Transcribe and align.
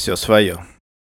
Все 0.00 0.16
свое. 0.16 0.64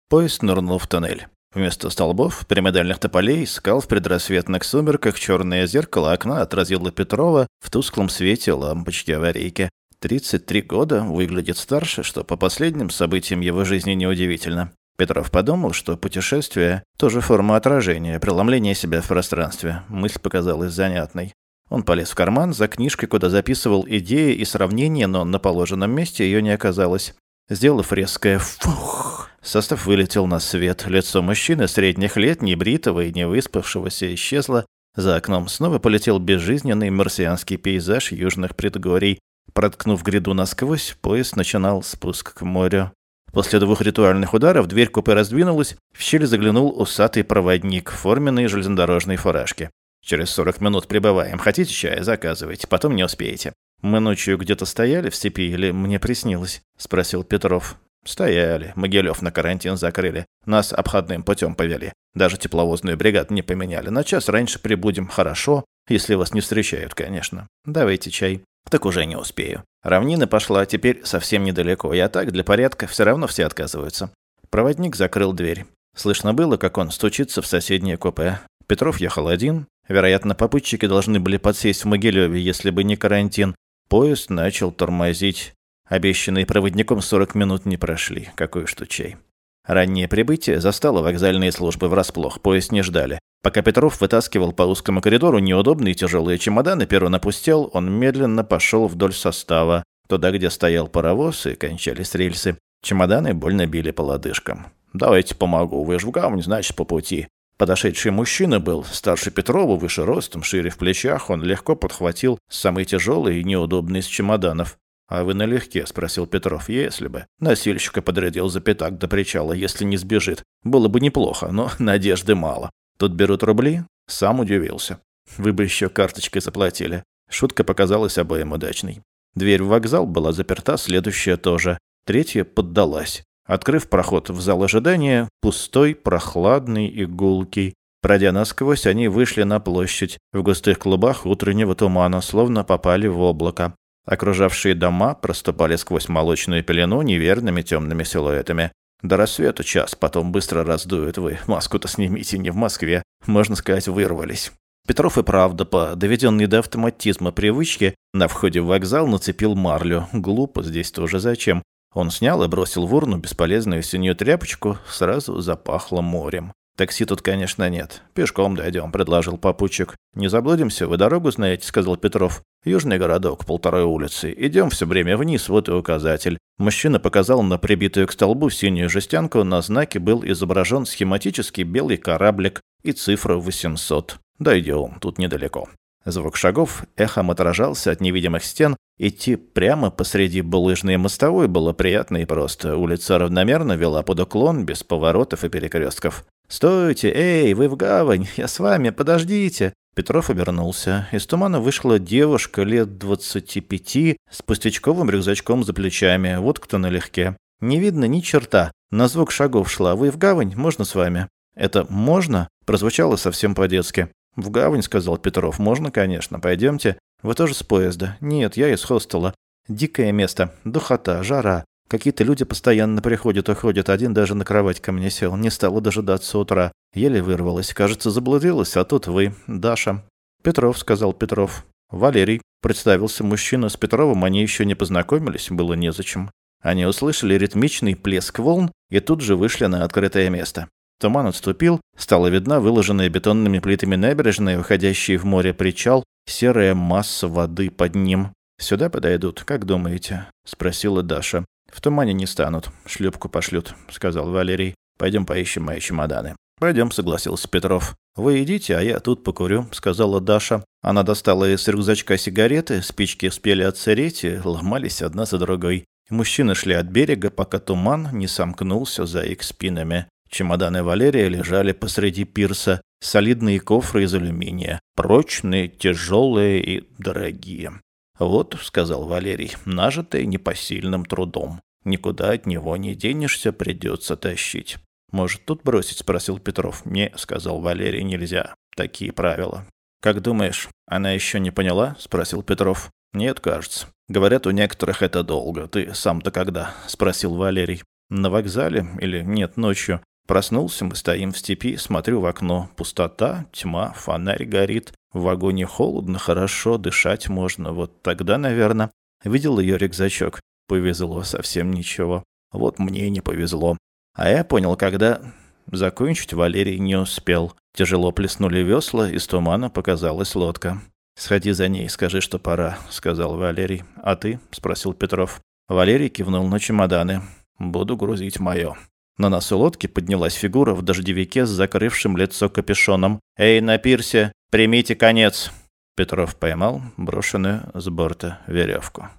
Поезд 0.09 0.43
нырнул 0.43 0.77
в 0.77 0.87
тоннель. 0.87 1.27
Вместо 1.55 1.89
столбов, 1.89 2.45
пирамидальных 2.45 2.99
тополей, 2.99 3.47
скал 3.47 3.79
в 3.79 3.87
предрассветных 3.87 4.65
сумерках 4.65 5.17
черное 5.17 5.65
зеркало 5.67 6.11
окна 6.11 6.41
отразило 6.41 6.91
Петрова 6.91 7.47
в 7.61 7.71
тусклом 7.71 8.09
свете 8.09 8.51
лампочки 8.51 9.11
аварийки. 9.11 9.69
33 10.01 10.63
года, 10.63 10.99
выглядит 10.99 11.57
старше, 11.57 12.03
что 12.03 12.25
по 12.25 12.35
последним 12.35 12.89
событиям 12.89 13.39
его 13.39 13.63
жизни 13.63 13.93
неудивительно. 13.93 14.73
Петров 14.97 15.31
подумал, 15.31 15.71
что 15.71 15.95
путешествие– 15.95 16.83
тоже 16.97 17.21
форма 17.21 17.55
отражения, 17.55 18.19
преломления 18.19 18.73
себя 18.73 18.99
в 18.99 19.07
пространстве. 19.07 19.83
Мысль 19.87 20.19
показалась 20.19 20.73
занятной. 20.73 21.31
Он 21.69 21.83
полез 21.83 22.09
в 22.09 22.15
карман 22.15 22.53
за 22.53 22.67
книжкой, 22.67 23.07
куда 23.07 23.29
записывал 23.29 23.85
идеи 23.87 24.35
и 24.35 24.43
сравнения, 24.43 25.07
но 25.07 25.23
на 25.23 25.39
положенном 25.39 25.89
месте 25.89 26.25
ее 26.25 26.41
не 26.41 26.49
оказалось. 26.51 27.15
Сделав 27.49 27.91
резкое 27.91 28.39
«фух», 28.39 29.29
состав 29.41 29.85
вылетел 29.85 30.27
на 30.27 30.39
свет. 30.39 30.85
Лицо 30.87 31.21
мужчины 31.21 31.67
средних 31.67 32.15
лет, 32.15 32.41
небритого 32.41 33.01
и 33.01 33.11
не 33.11 33.27
выспавшегося, 33.27 34.13
исчезло. 34.13 34.65
За 34.95 35.17
окном 35.17 35.49
снова 35.49 35.79
полетел 35.79 36.19
безжизненный 36.19 36.89
марсианский 36.89 37.57
пейзаж 37.57 38.11
южных 38.11 38.55
предгорий. 38.55 39.19
Проткнув 39.53 40.03
гряду 40.03 40.33
насквозь, 40.33 40.95
поезд 41.01 41.35
начинал 41.35 41.83
спуск 41.83 42.33
к 42.33 42.41
морю. 42.43 42.91
После 43.33 43.59
двух 43.59 43.81
ритуальных 43.81 44.33
ударов 44.33 44.67
дверь 44.67 44.89
купе 44.89 45.13
раздвинулась, 45.13 45.75
в 45.91 46.01
щель 46.01 46.25
заглянул 46.25 46.79
усатый 46.79 47.23
проводник 47.23 47.91
в 47.91 47.95
форменной 47.95 48.47
железнодорожной 48.47 49.17
фуражке. 49.17 49.69
«Через 50.01 50.29
сорок 50.29 50.61
минут 50.61 50.87
прибываем. 50.87 51.39
Хотите 51.39 51.73
чая? 51.73 52.03
Заказывайте. 52.03 52.67
Потом 52.67 52.95
не 52.95 53.03
успеете». 53.03 53.53
«Мы 53.83 53.99
ночью 53.99 54.37
где-то 54.37 54.65
стояли 54.65 55.09
в 55.09 55.15
степи 55.15 55.41
или 55.41 55.71
мне 55.71 55.99
приснилось?»– 55.99 56.61
спросил 56.77 57.25
Петров. 57.25 57.75
«Стояли. 58.05 58.71
Могилев 58.75 59.21
на 59.21 59.29
карантин 59.29 59.75
закрыли. 59.75 60.25
Нас 60.45 60.71
обходным 60.71 61.21
путем 61.21 61.53
повели. 61.53 61.91
Даже 62.15 62.37
тепловозную 62.37 62.95
бригаду 62.95 63.33
не 63.33 63.41
поменяли. 63.41 63.89
На 63.89 64.05
час 64.05 64.29
раньше 64.29 64.59
прибудем. 64.59 65.07
Хорошо. 65.07 65.65
Если 65.89 66.15
вас 66.15 66.33
не 66.33 66.39
встречают, 66.39 66.95
конечно. 66.95 67.47
Давайте 67.65 68.09
чай». 68.09 68.41
«Так 68.69 68.85
уже 68.85 69.05
не 69.05 69.17
успею. 69.17 69.65
Равнина 69.83 70.27
пошла, 70.27 70.65
теперь 70.65 71.01
совсем 71.03 71.43
недалеко. 71.43 71.93
Я 71.93 72.07
так, 72.07 72.31
для 72.31 72.45
порядка, 72.45 72.87
все 72.87 73.03
равно 73.03 73.27
все 73.27 73.45
отказываются». 73.45 74.11
Проводник 74.49 74.95
закрыл 74.95 75.33
дверь. 75.33 75.65
Слышно 75.93 76.33
было, 76.33 76.55
как 76.55 76.77
он 76.77 76.89
стучится 76.89 77.41
в 77.41 77.47
соседнее 77.47 77.97
купе. 77.97 78.39
Петров 78.65 79.01
ехал 79.01 79.27
один. 79.27 79.67
Вероятно, 79.89 80.35
попутчики 80.35 80.85
должны 80.85 81.19
были 81.19 81.35
подсесть 81.35 81.83
в 81.83 81.87
Могилеве, 81.87 82.39
если 82.41 82.69
бы 82.69 82.85
не 82.85 82.95
карантин. 82.95 83.55
Поезд 83.89 84.29
начал 84.29 84.71
тормозить. 84.71 85.53
Обещанные 85.87 86.45
проводником 86.45 87.01
40 87.01 87.35
минут 87.35 87.65
не 87.65 87.77
прошли. 87.77 88.29
Какой 88.35 88.63
уж 88.63 88.75
чай. 88.89 89.17
Раннее 89.65 90.07
прибытие 90.07 90.59
застало 90.59 91.01
вокзальные 91.01 91.51
службы 91.51 91.87
врасплох. 91.87 92.41
Поезд 92.41 92.71
не 92.71 92.81
ждали. 92.81 93.19
Пока 93.41 93.61
Петров 93.61 93.99
вытаскивал 93.99 94.53
по 94.53 94.63
узкому 94.63 95.01
коридору 95.01 95.39
неудобные 95.39 95.93
тяжелые 95.93 96.37
чемоданы, 96.37 96.85
перрон 96.85 97.15
опустел, 97.15 97.69
он 97.73 97.91
медленно 97.91 98.43
пошел 98.43 98.87
вдоль 98.87 99.13
состава, 99.13 99.83
туда, 100.07 100.31
где 100.31 100.49
стоял 100.49 100.87
паровоз 100.87 101.45
и 101.45 101.55
кончались 101.55 102.15
рельсы. 102.15 102.57
Чемоданы 102.81 103.33
больно 103.33 103.65
били 103.65 103.91
по 103.91 104.01
лодыжкам. 104.01 104.67
«Давайте 104.93 105.35
помогу, 105.35 105.83
вы 105.83 105.99
же 105.99 106.07
в 106.07 106.11
гавань, 106.11 106.41
значит, 106.41 106.75
по 106.75 106.85
пути». 106.85 107.27
Подошедший 107.63 108.11
мужчина 108.11 108.59
был 108.59 108.83
старше 108.83 109.31
Петрова, 109.31 109.77
выше 109.77 110.03
ростом, 110.03 110.43
шире 110.43 110.69
в 110.69 110.77
плечах. 110.77 111.29
Он 111.29 111.41
легко 111.41 111.77
подхватил 111.77 112.37
самый 112.49 112.83
тяжелый 112.83 113.39
и 113.39 113.43
неудобный 113.45 114.01
из 114.01 114.05
чемоданов. 114.05 114.77
«А 115.07 115.23
вы 115.23 115.33
налегке?»– 115.33 115.85
спросил 115.87 116.27
Петров. 116.27 116.67
«Если 116.67 117.07
бы». 117.07 117.25
Носильщика 117.39 118.01
подрядил 118.01 118.49
за 118.49 118.59
пятак 118.59 118.97
до 118.97 119.07
причала, 119.07 119.53
если 119.53 119.85
не 119.85 119.95
сбежит. 119.95 120.43
Было 120.65 120.89
бы 120.89 120.99
неплохо, 120.99 121.53
но 121.53 121.71
надежды 121.79 122.35
мало. 122.35 122.69
Тут 122.97 123.13
берут 123.13 123.43
рубли? 123.43 123.85
Сам 124.09 124.41
удивился. 124.41 124.99
Вы 125.37 125.53
бы 125.53 125.63
еще 125.63 125.87
карточкой 125.87 126.41
заплатили. 126.41 127.05
Шутка 127.29 127.63
показалась 127.63 128.17
обоим 128.17 128.51
удачной. 128.51 129.03
Дверь 129.35 129.63
в 129.63 129.67
вокзал 129.67 130.05
была 130.05 130.33
заперта, 130.33 130.75
следующая 130.75 131.37
тоже. 131.37 131.77
Третья 132.05 132.43
поддалась. 132.43 133.23
Открыв 133.45 133.89
проход 133.89 134.29
в 134.29 134.39
зал 134.39 134.63
ожидания, 134.63 135.29
пустой, 135.41 135.95
прохладный 135.95 136.87
и 136.87 137.05
гулкий. 137.05 137.73
Пройдя 138.01 138.31
насквозь, 138.31 138.85
они 138.85 139.07
вышли 139.07 139.43
на 139.43 139.59
площадь. 139.59 140.17
В 140.31 140.41
густых 140.43 140.79
клубах 140.79 141.25
утреннего 141.25 141.75
тумана, 141.75 142.21
словно 142.21 142.63
попали 142.63 143.07
в 143.07 143.19
облако. 143.19 143.75
Окружавшие 144.05 144.75
дома 144.75 145.13
проступали 145.13 145.77
сквозь 145.77 146.09
молочную 146.09 146.63
пелену 146.63 147.01
неверными 147.01 147.61
темными 147.61 148.03
силуэтами. 148.03 148.71
До 149.01 149.17
рассвета 149.17 149.63
час, 149.63 149.95
потом 149.95 150.31
быстро 150.31 150.63
раздуют 150.63 151.17
вы. 151.17 151.39
Маску-то 151.47 151.87
снимите 151.87 152.37
не 152.37 152.49
в 152.49 152.55
Москве. 152.55 153.03
Можно 153.25 153.55
сказать, 153.55 153.87
вырвались. 153.87 154.51
Петров 154.85 155.17
и 155.17 155.23
правда, 155.23 155.63
по 155.63 155.95
доведенной 155.95 156.47
до 156.47 156.59
автоматизма 156.59 157.31
привычке, 157.31 157.95
на 158.13 158.27
входе 158.27 158.59
в 158.59 158.65
вокзал 158.65 159.07
нацепил 159.07 159.55
марлю. 159.55 160.07
Глупо 160.11 160.61
здесь 160.61 160.91
тоже 160.91 161.19
зачем. 161.19 161.63
Он 161.93 162.09
снял 162.09 162.43
и 162.43 162.47
бросил 162.47 162.85
в 162.85 162.93
урну 162.93 163.17
бесполезную 163.17 163.83
синюю 163.83 164.15
тряпочку, 164.15 164.77
сразу 164.87 165.39
запахло 165.41 166.01
морем. 166.01 166.53
«Такси 166.75 167.05
тут, 167.05 167.21
конечно, 167.21 167.69
нет. 167.69 168.01
Пешком 168.15 168.55
дойдем»,— 168.55 168.91
предложил 168.93 169.37
попутчик. 169.37 169.95
«Не 170.15 170.27
заблудимся, 170.27 170.87
вы 170.87 170.97
дорогу 170.97 171.29
знаете»,— 171.29 171.65
сказал 171.67 171.97
Петров. 171.97 172.41
«Южный 172.65 172.97
городок, 172.97 173.45
полторой 173.45 173.83
улицы. 173.83 174.33
Идем 174.35 174.71
все 174.71 174.87
время 174.87 175.15
вниз, 175.15 175.49
вот 175.49 175.69
и 175.69 175.71
указатель». 175.71 176.39
Мужчина 176.57 176.99
показал 176.99 177.43
на 177.43 177.59
прибитую 177.59 178.07
к 178.07 178.11
столбу 178.11 178.49
синюю 178.49 178.89
жестянку, 178.89 179.43
на 179.43 179.61
знаке 179.61 179.99
был 179.99 180.23
изображен 180.25 180.87
схематический 180.87 181.63
белый 181.63 181.97
кораблик 181.97 182.61
и 182.81 182.91
цифра 182.91 183.35
800. 183.35 184.17
«Дойдем, 184.39 184.97
тут 184.99 185.19
недалеко». 185.19 185.69
Звук 186.05 186.35
шагов 186.35 186.83
эхом 186.97 187.31
отражался 187.31 187.91
от 187.91 188.01
невидимых 188.01 188.43
стен. 188.43 188.75
Идти 188.97 189.35
прямо 189.35 189.89
посреди 189.89 190.41
булыжной 190.41 190.97
мостовой 190.97 191.47
было 191.47 191.73
приятно 191.73 192.17
и 192.17 192.25
просто. 192.25 192.75
Улица 192.75 193.17
равномерно 193.17 193.73
вела 193.73 194.03
под 194.03 194.19
уклон, 194.19 194.65
без 194.65 194.83
поворотов 194.83 195.43
и 195.43 195.49
перекрестков. 195.49 196.25
«Стойте! 196.47 197.11
Эй, 197.11 197.53
вы 197.53 197.69
в 197.69 197.75
гавань! 197.75 198.27
Я 198.35 198.47
с 198.47 198.59
вами! 198.59 198.89
Подождите!» 198.89 199.73
Петров 199.95 200.29
обернулся. 200.29 201.07
Из 201.11 201.25
тумана 201.25 201.59
вышла 201.59 201.99
девушка 201.99 202.63
лет 202.63 202.97
двадцати 202.97 203.61
пяти 203.61 204.17
с 204.29 204.41
пустячковым 204.41 205.09
рюкзачком 205.09 205.63
за 205.63 205.73
плечами. 205.73 206.35
Вот 206.37 206.59
кто 206.59 206.77
налегке. 206.77 207.37
Не 207.61 207.79
видно 207.79 208.05
ни 208.05 208.19
черта. 208.19 208.71
На 208.91 209.07
звук 209.07 209.31
шагов 209.31 209.71
шла. 209.71 209.95
«Вы 209.95 210.11
в 210.11 210.17
гавань? 210.17 210.53
Можно 210.55 210.83
с 210.83 210.95
вами?» 210.95 211.29
Это 211.55 211.85
«можно» 211.89 212.47
прозвучало 212.65 213.15
совсем 213.15 213.55
по-детски. 213.55 214.09
«В 214.35 214.49
гавань»,— 214.49 214.81
сказал 214.83 215.17
Петров. 215.17 215.59
«Можно, 215.59 215.91
конечно. 215.91 216.39
Пойдемте. 216.39 216.97
Вы 217.21 217.35
тоже 217.35 217.53
с 217.53 217.63
поезда?» 217.63 218.17
«Нет, 218.21 218.57
я 218.57 218.73
из 218.73 218.83
хостела. 218.83 219.33
Дикое 219.67 220.11
место. 220.11 220.53
Духота, 220.63 221.23
жара. 221.23 221.65
Какие-то 221.89 222.23
люди 222.23 222.43
постоянно 222.43 223.01
приходят 223.01 223.49
и 223.49 223.53
ходят. 223.53 223.89
Один 223.89 224.13
даже 224.13 224.33
на 224.35 224.43
кровать 224.45 224.79
ко 224.79 224.91
мне 224.91 225.09
сел. 225.09 225.35
Не 225.35 225.51
стала 225.51 225.79
дожидаться 225.79 226.39
утра. 226.39 226.71
Еле 226.95 227.21
вырвалась. 227.21 227.73
Кажется, 227.73 228.09
заблудилась. 228.09 228.75
А 228.75 228.83
тут 228.83 229.07
вы, 229.07 229.35
Даша». 229.47 230.03
«Петров»,— 230.41 230.77
сказал 230.79 231.13
Петров. 231.13 231.65
«Валерий». 231.89 232.41
Представился 232.61 233.23
мужчина. 233.23 233.69
С 233.69 233.77
Петровым 233.77 234.23
они 234.23 234.41
еще 234.41 234.65
не 234.65 234.73
познакомились. 234.73 235.49
Было 235.51 235.73
незачем. 235.73 236.31
Они 236.61 236.85
услышали 236.85 237.35
ритмичный 237.35 237.95
плеск 237.95 238.39
волн 238.39 238.71
и 238.89 238.99
тут 239.01 239.21
же 239.21 239.35
вышли 239.35 239.65
на 239.65 239.83
открытое 239.83 240.29
место. 240.29 240.69
Туман 241.03 241.27
отступил, 241.27 241.81
стала 241.97 242.27
видна 242.27 242.61
выложенная 242.61 243.09
бетонными 243.09 243.59
плитами 243.59 243.97
набережная, 243.97 244.57
выходящая 244.57 245.17
в 245.17 245.25
море 245.25 245.53
причал, 245.53 246.05
серая 246.25 246.73
масса 246.75 247.27
воды 247.27 247.69
под 247.69 247.95
ним. 247.95 248.31
«Сюда 248.57 248.89
подойдут, 248.89 249.43
как 249.43 249.65
думаете?»– 249.65 250.27
спросила 250.45 251.03
Даша. 251.03 251.43
«В 251.69 251.81
тумане 251.81 252.13
не 252.13 252.25
станут, 252.25 252.69
шлюпку 252.85 253.27
пошлют»,– 253.27 253.75
сказал 253.91 254.31
Валерий. 254.31 254.75
«Пойдем 254.97 255.25
поищем 255.25 255.63
мои 255.63 255.81
чемоданы». 255.81 256.37
«Пойдем»,– 256.57 256.89
согласился 256.93 257.49
Петров. 257.49 257.97
«Вы 258.15 258.41
идите, 258.41 258.77
а 258.77 258.81
я 258.81 259.01
тут 259.01 259.25
покурю»,– 259.25 259.67
сказала 259.73 260.21
Даша. 260.21 260.63
Она 260.81 261.03
достала 261.03 261.53
из 261.53 261.67
рюкзачка 261.67 262.17
сигареты, 262.17 262.81
спички 262.81 263.25
успели 263.25 263.63
отсыреть 263.63 264.23
и 264.23 264.39
ломались 264.41 265.01
одна 265.01 265.25
за 265.25 265.37
другой. 265.37 265.83
Мужчины 266.09 266.55
шли 266.55 266.75
от 266.75 266.85
берега, 266.85 267.29
пока 267.29 267.59
туман 267.59 268.07
не 268.13 268.27
сомкнулся 268.27 269.05
за 269.05 269.23
их 269.23 269.43
спинами. 269.43 270.07
Чемоданы 270.33 270.81
Валерия 270.81 271.29
лежали 271.29 271.73
посреди 271.73 272.23
пирса, 272.23 272.81
солидные 272.99 273.59
кофры 273.59 274.05
из 274.05 274.15
алюминия, 274.15 274.79
прочные, 274.95 275.67
тяжелые 275.67 276.59
и 276.63 276.87
дорогие. 276.97 277.73
«Вот»,— 278.17 278.57
сказал 278.63 279.05
Валерий,— 279.05 279.53
«нажитые 279.65 280.25
непосильным 280.25 281.05
трудом. 281.05 281.61
Никуда 281.85 282.31
от 282.31 282.47
него 282.47 282.75
не 282.77 282.95
денешься, 282.95 283.53
придется 283.53 284.17
тащить». 284.17 284.77
«Может, 285.11 285.45
тут 285.45 285.61
бросить?»— 285.61 285.97
спросил 285.99 286.39
Петров. 286.39 286.83
«Не»,— 286.83 287.13
сказал 287.15 287.59
Валерий,— 287.59 288.01
«нельзя. 288.03 288.55
Такие 288.75 289.11
правила». 289.11 289.67
«Как 290.01 290.19
думаешь, 290.23 290.67
она 290.87 291.11
еще 291.11 291.39
не 291.39 291.51
поняла?»— 291.51 291.95
спросил 291.99 292.41
Петров. 292.41 292.89
«Нет, 293.13 293.39
кажется. 293.39 293.85
Говорят, 294.09 294.47
у 294.47 294.49
некоторых 294.51 295.03
это 295.03 295.21
долго. 295.21 295.67
Ты 295.67 295.93
сам-то 295.93 296.31
когда?»— 296.31 296.73
спросил 296.87 297.35
Валерий. 297.35 297.83
На 298.09 298.29
вокзале 298.29 298.85
или 298.99 299.21
нет, 299.21 299.57
ночью. 299.57 300.01
Проснулся, 300.27 300.85
мы 300.85 300.95
стоим 300.95 301.31
в 301.31 301.37
степи, 301.37 301.75
смотрю 301.75 302.21
в 302.21 302.25
окно. 302.25 302.69
Пустота, 302.75 303.45
тьма, 303.51 303.91
фонарь 303.93 304.45
горит. 304.45 304.93
В 305.11 305.21
вагоне 305.23 305.65
холодно, 305.65 306.17
хорошо, 306.17 306.77
дышать 306.77 307.27
можно. 307.27 307.73
Вот 307.73 308.01
тогда, 308.01 308.37
наверное, 308.37 308.91
видел 309.23 309.59
ее 309.59 309.77
рюкзачок. 309.77 310.39
Повезло 310.67 311.23
совсем 311.23 311.71
ничего. 311.71 312.23
Вот 312.51 312.79
мне 312.79 313.09
не 313.09 313.21
повезло. 313.21 313.77
А 314.15 314.29
я 314.29 314.43
понял, 314.43 314.75
когда... 314.75 315.21
Закончить 315.71 316.33
Валерий 316.33 316.77
не 316.77 316.95
успел. 316.95 317.53
Тяжело 317.73 318.11
плеснули 318.11 318.59
весла, 318.59 319.09
из 319.09 319.25
тумана 319.27 319.69
показалась 319.69 320.35
лодка. 320.35 320.81
«Сходи 321.15 321.51
за 321.51 321.67
ней, 321.67 321.87
скажи, 321.89 322.21
что 322.21 322.37
пора»,— 322.37 322.77
сказал 322.89 323.37
Валерий. 323.37 323.83
«А 323.95 324.15
ты?»— 324.15 324.39
спросил 324.51 324.93
Петров. 324.93 325.39
Валерий 325.67 326.09
кивнул 326.09 326.47
на 326.47 326.59
чемоданы. 326.59 327.21
«Буду 327.59 327.95
грузить 327.95 328.39
мое». 328.39 328.75
На 329.17 329.29
носу 329.29 329.57
лодки 329.57 329.87
поднялась 329.87 330.33
фигура 330.33 330.73
в 330.73 330.81
дождевике 330.81 331.45
с 331.45 331.49
закрывшим 331.49 332.17
лицо 332.17 332.49
капюшоном. 332.49 333.19
«Эй, 333.37 333.61
на 333.61 333.77
пирсе, 333.77 334.31
примите 334.49 334.95
конец!» 334.95 335.51
Петров 335.95 336.35
поймал 336.35 336.81
брошенную 336.97 337.69
с 337.75 337.87
борта 337.89 338.39
веревку. 338.47 339.09